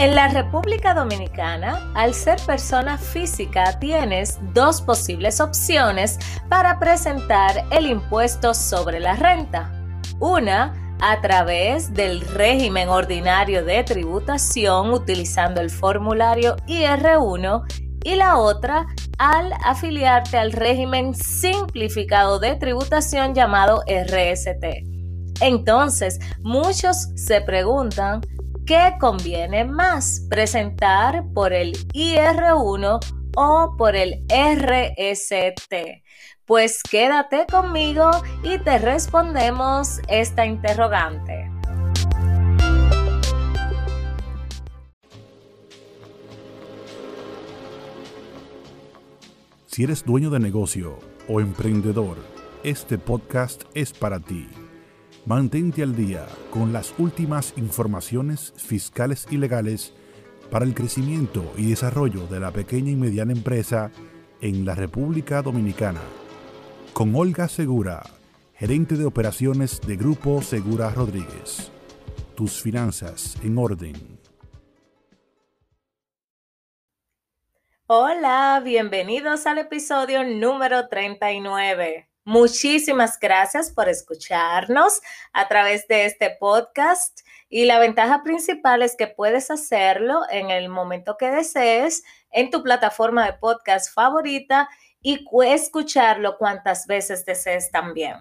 [0.00, 6.18] En la República Dominicana, al ser persona física, tienes dos posibles opciones
[6.48, 9.70] para presentar el impuesto sobre la renta.
[10.18, 18.86] Una, a través del régimen ordinario de tributación utilizando el formulario IR1 y la otra
[19.18, 24.64] al afiliarte al régimen simplificado de tributación llamado RST.
[25.42, 28.22] Entonces, muchos se preguntan,
[28.70, 30.28] ¿Qué conviene más?
[30.30, 33.00] ¿Presentar por el IR1
[33.34, 35.74] o por el RST?
[36.44, 38.08] Pues quédate conmigo
[38.44, 41.50] y te respondemos esta interrogante.
[49.66, 52.18] Si eres dueño de negocio o emprendedor,
[52.62, 54.48] este podcast es para ti.
[55.26, 59.92] Mantente al día con las últimas informaciones fiscales y legales
[60.50, 63.90] para el crecimiento y desarrollo de la pequeña y mediana empresa
[64.40, 66.00] en la República Dominicana.
[66.94, 68.02] Con Olga Segura,
[68.54, 71.70] gerente de operaciones de Grupo Segura Rodríguez.
[72.34, 74.20] Tus finanzas en orden.
[77.86, 82.09] Hola, bienvenidos al episodio número 39.
[82.24, 85.00] Muchísimas gracias por escucharnos
[85.32, 90.68] a través de este podcast y la ventaja principal es que puedes hacerlo en el
[90.68, 94.68] momento que desees en tu plataforma de podcast favorita
[95.00, 98.16] y escucharlo cuantas veces desees también.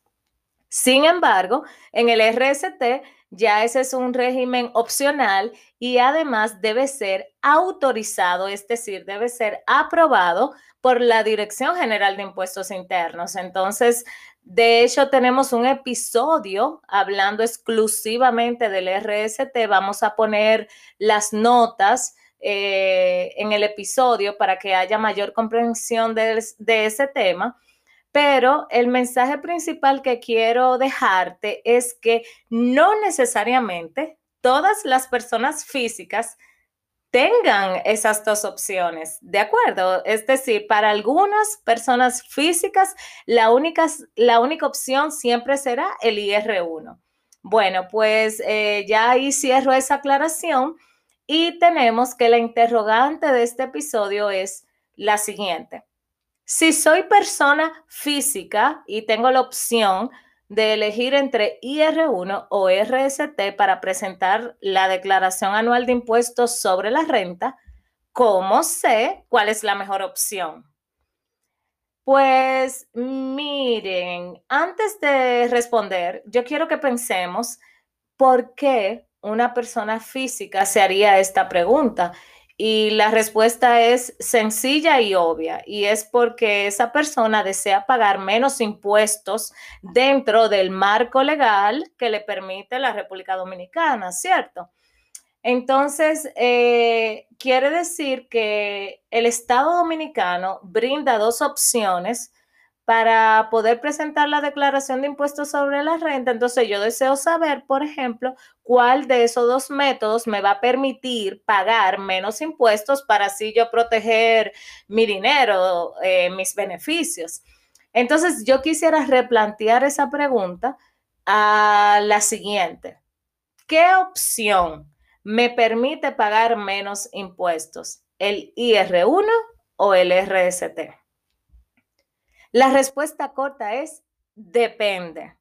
[0.68, 7.34] Sin embargo, en el RST ya ese es un régimen opcional y además debe ser
[7.42, 13.36] autorizado, es decir, debe ser aprobado por la Dirección General de Impuestos Internos.
[13.36, 14.04] Entonces,
[14.42, 19.66] de hecho, tenemos un episodio hablando exclusivamente del RST.
[19.68, 26.44] Vamos a poner las notas eh, en el episodio para que haya mayor comprensión de,
[26.66, 27.58] ese tema.
[28.12, 36.36] Pero el mensaje principal que quiero dejarte es que no necesariamente todas las personas físicas
[37.10, 40.04] tengan esas dos opciones, ¿de acuerdo?
[40.04, 42.94] Es decir, para algunas personas físicas,
[43.26, 46.98] la única, la única opción siempre será el IR1.
[47.42, 50.76] Bueno, pues eh, ya ahí cierro esa aclaración
[51.28, 54.66] y tenemos que la interrogante de este episodio es
[54.96, 55.84] la siguiente.
[56.44, 60.10] Si soy persona física y tengo la opción
[60.48, 67.02] de elegir entre IR1 o RST para presentar la declaración anual de impuestos sobre la
[67.02, 67.58] renta,
[68.12, 70.64] ¿cómo sé cuál es la mejor opción?
[72.04, 77.58] Pues miren, antes de responder, yo quiero que pensemos
[78.16, 82.12] por qué una persona física se haría esta pregunta.
[82.60, 88.60] Y la respuesta es sencilla y obvia, y es porque esa persona desea pagar menos
[88.60, 94.70] impuestos dentro del marco legal que le permite la República Dominicana, ¿cierto?
[95.44, 102.32] Entonces, eh, quiere decir que el Estado dominicano brinda dos opciones
[102.88, 106.30] para poder presentar la declaración de impuestos sobre la renta.
[106.30, 111.42] Entonces yo deseo saber, por ejemplo, cuál de esos dos métodos me va a permitir
[111.44, 114.54] pagar menos impuestos para así yo proteger
[114.86, 117.42] mi dinero, eh, mis beneficios.
[117.92, 120.78] Entonces yo quisiera replantear esa pregunta
[121.26, 123.02] a la siguiente.
[123.66, 124.90] ¿Qué opción
[125.22, 128.00] me permite pagar menos impuestos?
[128.18, 129.26] ¿El IR1
[129.76, 131.07] o el RST?
[132.52, 134.02] La respuesta corta es
[134.34, 135.36] depende.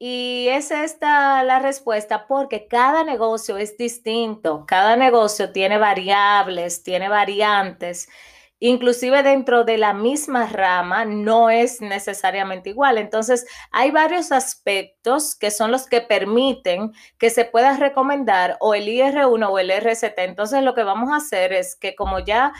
[0.00, 7.08] Y es esta la respuesta porque cada negocio es distinto, cada negocio tiene variables, tiene
[7.08, 8.08] variantes,
[8.60, 12.98] inclusive dentro de la misma rama no es necesariamente igual.
[12.98, 18.86] Entonces, hay varios aspectos que son los que permiten que se pueda recomendar o el
[18.86, 20.18] IR1 o el RCT.
[20.18, 22.52] Entonces, lo que vamos a hacer es que como ya...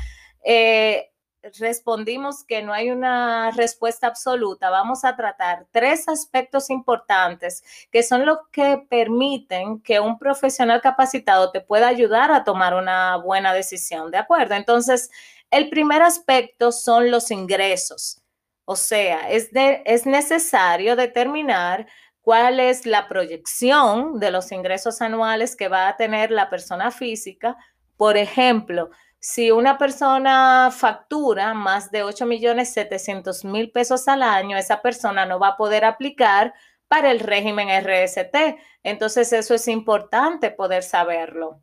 [0.45, 1.11] Eh,
[1.59, 8.27] respondimos que no hay una respuesta absoluta, vamos a tratar tres aspectos importantes que son
[8.27, 14.11] los que permiten que un profesional capacitado te pueda ayudar a tomar una buena decisión,
[14.11, 14.55] ¿de acuerdo?
[14.55, 15.11] Entonces,
[15.51, 18.23] el primer aspecto son los ingresos.
[18.65, 21.87] O sea, es, es necesario determinar
[22.21, 27.57] cuál es la proyección de los ingresos anuales que va a tener la persona física.
[27.97, 28.91] Por ejemplo,
[29.21, 35.27] si una persona factura más de 8 millones 700 mil pesos al año, esa persona
[35.27, 36.55] no va a poder aplicar
[36.87, 38.35] para el régimen RST.
[38.83, 41.63] Entonces, eso es importante poder saberlo.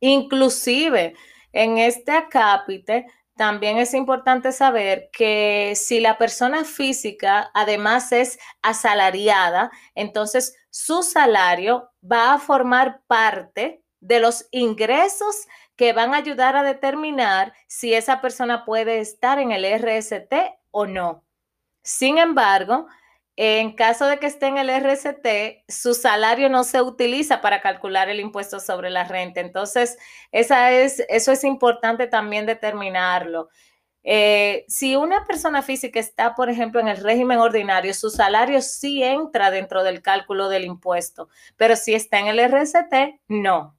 [0.00, 1.14] Inclusive,
[1.52, 9.70] en este acápite, también es importante saber que si la persona física además es asalariada,
[9.94, 15.46] entonces su salario va a formar parte de los ingresos
[15.78, 20.34] que van a ayudar a determinar si esa persona puede estar en el RST
[20.72, 21.24] o no.
[21.82, 22.88] Sin embargo,
[23.36, 28.08] en caso de que esté en el RST, su salario no se utiliza para calcular
[28.08, 29.40] el impuesto sobre la renta.
[29.40, 29.96] Entonces,
[30.32, 33.48] esa es, eso es importante también determinarlo.
[34.02, 39.04] Eh, si una persona física está, por ejemplo, en el régimen ordinario, su salario sí
[39.04, 43.77] entra dentro del cálculo del impuesto, pero si está en el RST, no.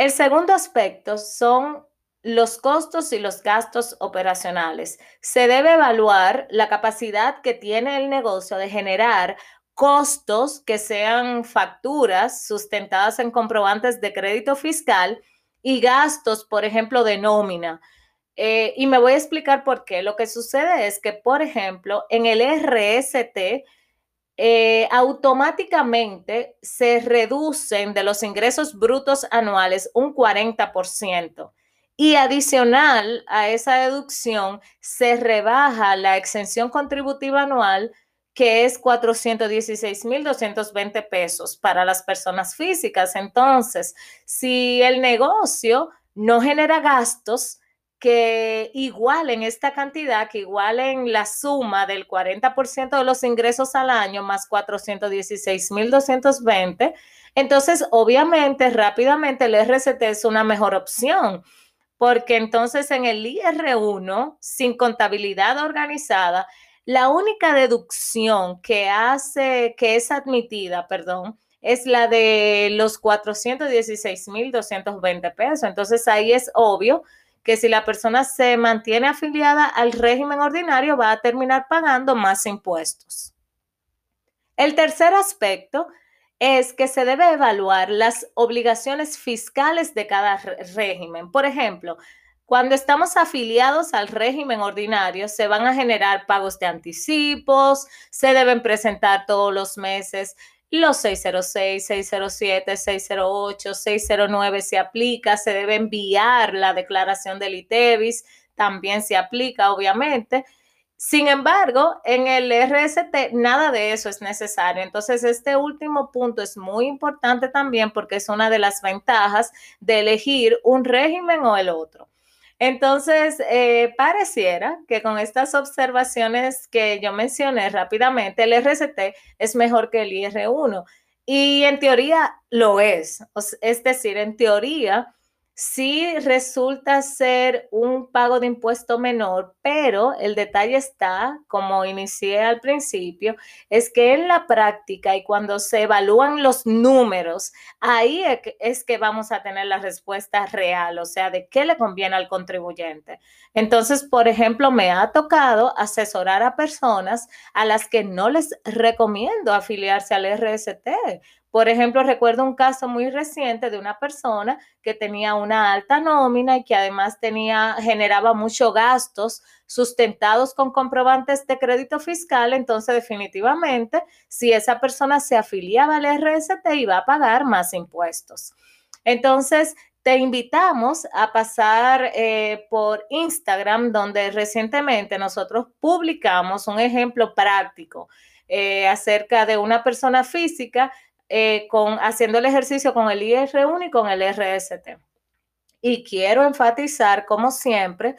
[0.00, 1.84] El segundo aspecto son
[2.22, 4.98] los costos y los gastos operacionales.
[5.20, 9.36] Se debe evaluar la capacidad que tiene el negocio de generar
[9.74, 15.20] costos que sean facturas sustentadas en comprobantes de crédito fiscal
[15.60, 17.82] y gastos, por ejemplo, de nómina.
[18.36, 20.02] Eh, y me voy a explicar por qué.
[20.02, 23.66] Lo que sucede es que, por ejemplo, en el RST,
[24.42, 31.52] eh, automáticamente se reducen de los ingresos brutos anuales un 40%.
[31.94, 37.92] Y adicional a esa deducción, se rebaja la exención contributiva anual,
[38.32, 43.16] que es 416.220 pesos para las personas físicas.
[43.16, 43.94] Entonces,
[44.24, 47.59] si el negocio no genera gastos,
[48.00, 54.22] que igualen esta cantidad, que igualen la suma del 40% de los ingresos al año
[54.22, 56.94] más 416.220.
[57.34, 61.44] Entonces, obviamente, rápidamente el RCT es una mejor opción,
[61.98, 66.46] porque entonces en el IR1, sin contabilidad organizada,
[66.86, 75.64] la única deducción que hace, que es admitida, perdón, es la de los 416.220 pesos.
[75.64, 77.02] Entonces ahí es obvio
[77.42, 82.46] que si la persona se mantiene afiliada al régimen ordinario va a terminar pagando más
[82.46, 83.34] impuestos.
[84.56, 85.88] El tercer aspecto
[86.38, 90.36] es que se debe evaluar las obligaciones fiscales de cada
[90.74, 91.30] régimen.
[91.30, 91.96] Por ejemplo,
[92.46, 98.62] cuando estamos afiliados al régimen ordinario, se van a generar pagos de anticipos, se deben
[98.62, 100.34] presentar todos los meses
[100.70, 108.24] los 606, 607, 608, 609 se aplica, se debe enviar la declaración del ITEVIS,
[108.54, 110.44] también se aplica, obviamente.
[110.96, 114.82] Sin embargo, en el RST nada de eso es necesario.
[114.82, 119.50] Entonces, este último punto es muy importante también porque es una de las ventajas
[119.80, 122.10] de elegir un régimen o el otro.
[122.60, 129.90] Entonces, eh, pareciera que con estas observaciones que yo mencioné rápidamente, el RCT es mejor
[129.90, 130.84] que el IR1.
[131.24, 133.24] Y en teoría lo es.
[133.62, 135.14] Es decir, en teoría,
[135.60, 142.60] sí resulta ser un pago de impuesto menor, pero el detalle está, como inicié al
[142.60, 143.36] principio,
[143.68, 148.24] es que en la práctica y cuando se evalúan los números, ahí
[148.58, 152.28] es que vamos a tener la respuesta real, o sea, de qué le conviene al
[152.28, 153.20] contribuyente.
[153.52, 159.52] Entonces, por ejemplo, me ha tocado asesorar a personas a las que no les recomiendo
[159.52, 160.88] afiliarse al RST
[161.50, 166.58] por ejemplo, recuerdo un caso muy reciente de una persona que tenía una alta nómina
[166.58, 172.52] y que además tenía, generaba muchos gastos sustentados con comprobantes de crédito fiscal.
[172.52, 178.54] Entonces, definitivamente, si esa persona se afiliaba al RST, iba a pagar más impuestos.
[179.04, 188.08] Entonces, te invitamos a pasar eh, por Instagram, donde recientemente nosotros publicamos un ejemplo práctico
[188.48, 190.92] eh, acerca de una persona física
[191.32, 194.98] eh, con, haciendo el ejercicio con el IR1 y con el RST.
[195.80, 198.16] Y quiero enfatizar, como siempre,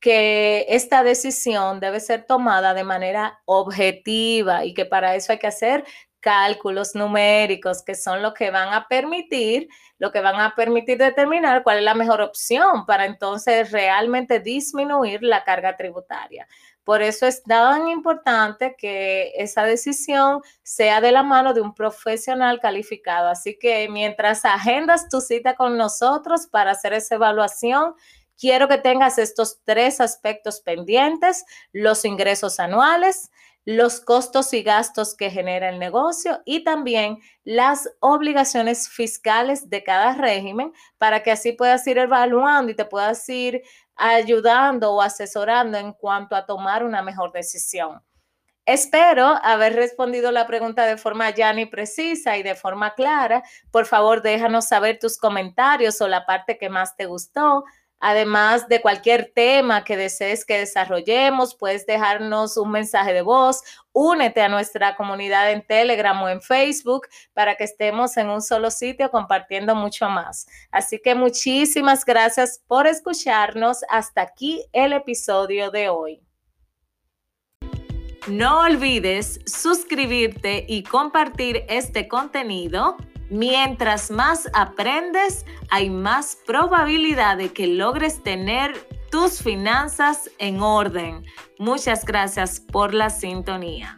[0.00, 5.46] que esta decisión debe ser tomada de manera objetiva y que para eso hay que
[5.46, 5.84] hacer
[6.18, 11.62] cálculos numéricos que son lo que van a permitir, lo que van a permitir determinar
[11.62, 16.48] cuál es la mejor opción para entonces realmente disminuir la carga tributaria.
[16.84, 22.58] Por eso es tan importante que esa decisión sea de la mano de un profesional
[22.60, 23.28] calificado.
[23.28, 27.94] Así que mientras agendas tu cita con nosotros para hacer esa evaluación,
[28.40, 33.30] quiero que tengas estos tres aspectos pendientes, los ingresos anuales,
[33.66, 40.14] los costos y gastos que genera el negocio y también las obligaciones fiscales de cada
[40.14, 43.62] régimen para que así puedas ir evaluando y te puedas ir
[43.96, 48.02] ayudando o asesorando en cuanto a tomar una mejor decisión.
[48.66, 53.42] Espero haber respondido la pregunta de forma llana y precisa y de forma clara.
[53.70, 57.64] Por favor, déjanos saber tus comentarios o la parte que más te gustó.
[58.00, 63.62] Además de cualquier tema que desees que desarrollemos, puedes dejarnos un mensaje de voz.
[63.92, 68.70] Únete a nuestra comunidad en Telegram o en Facebook para que estemos en un solo
[68.70, 70.46] sitio compartiendo mucho más.
[70.70, 73.84] Así que muchísimas gracias por escucharnos.
[73.90, 76.22] Hasta aquí el episodio de hoy.
[78.28, 82.96] No olvides suscribirte y compartir este contenido
[83.30, 88.74] Mientras más aprendes, hay más probabilidad de que logres tener
[89.10, 91.24] tus finanzas en orden.
[91.56, 93.96] Muchas gracias por la sintonía.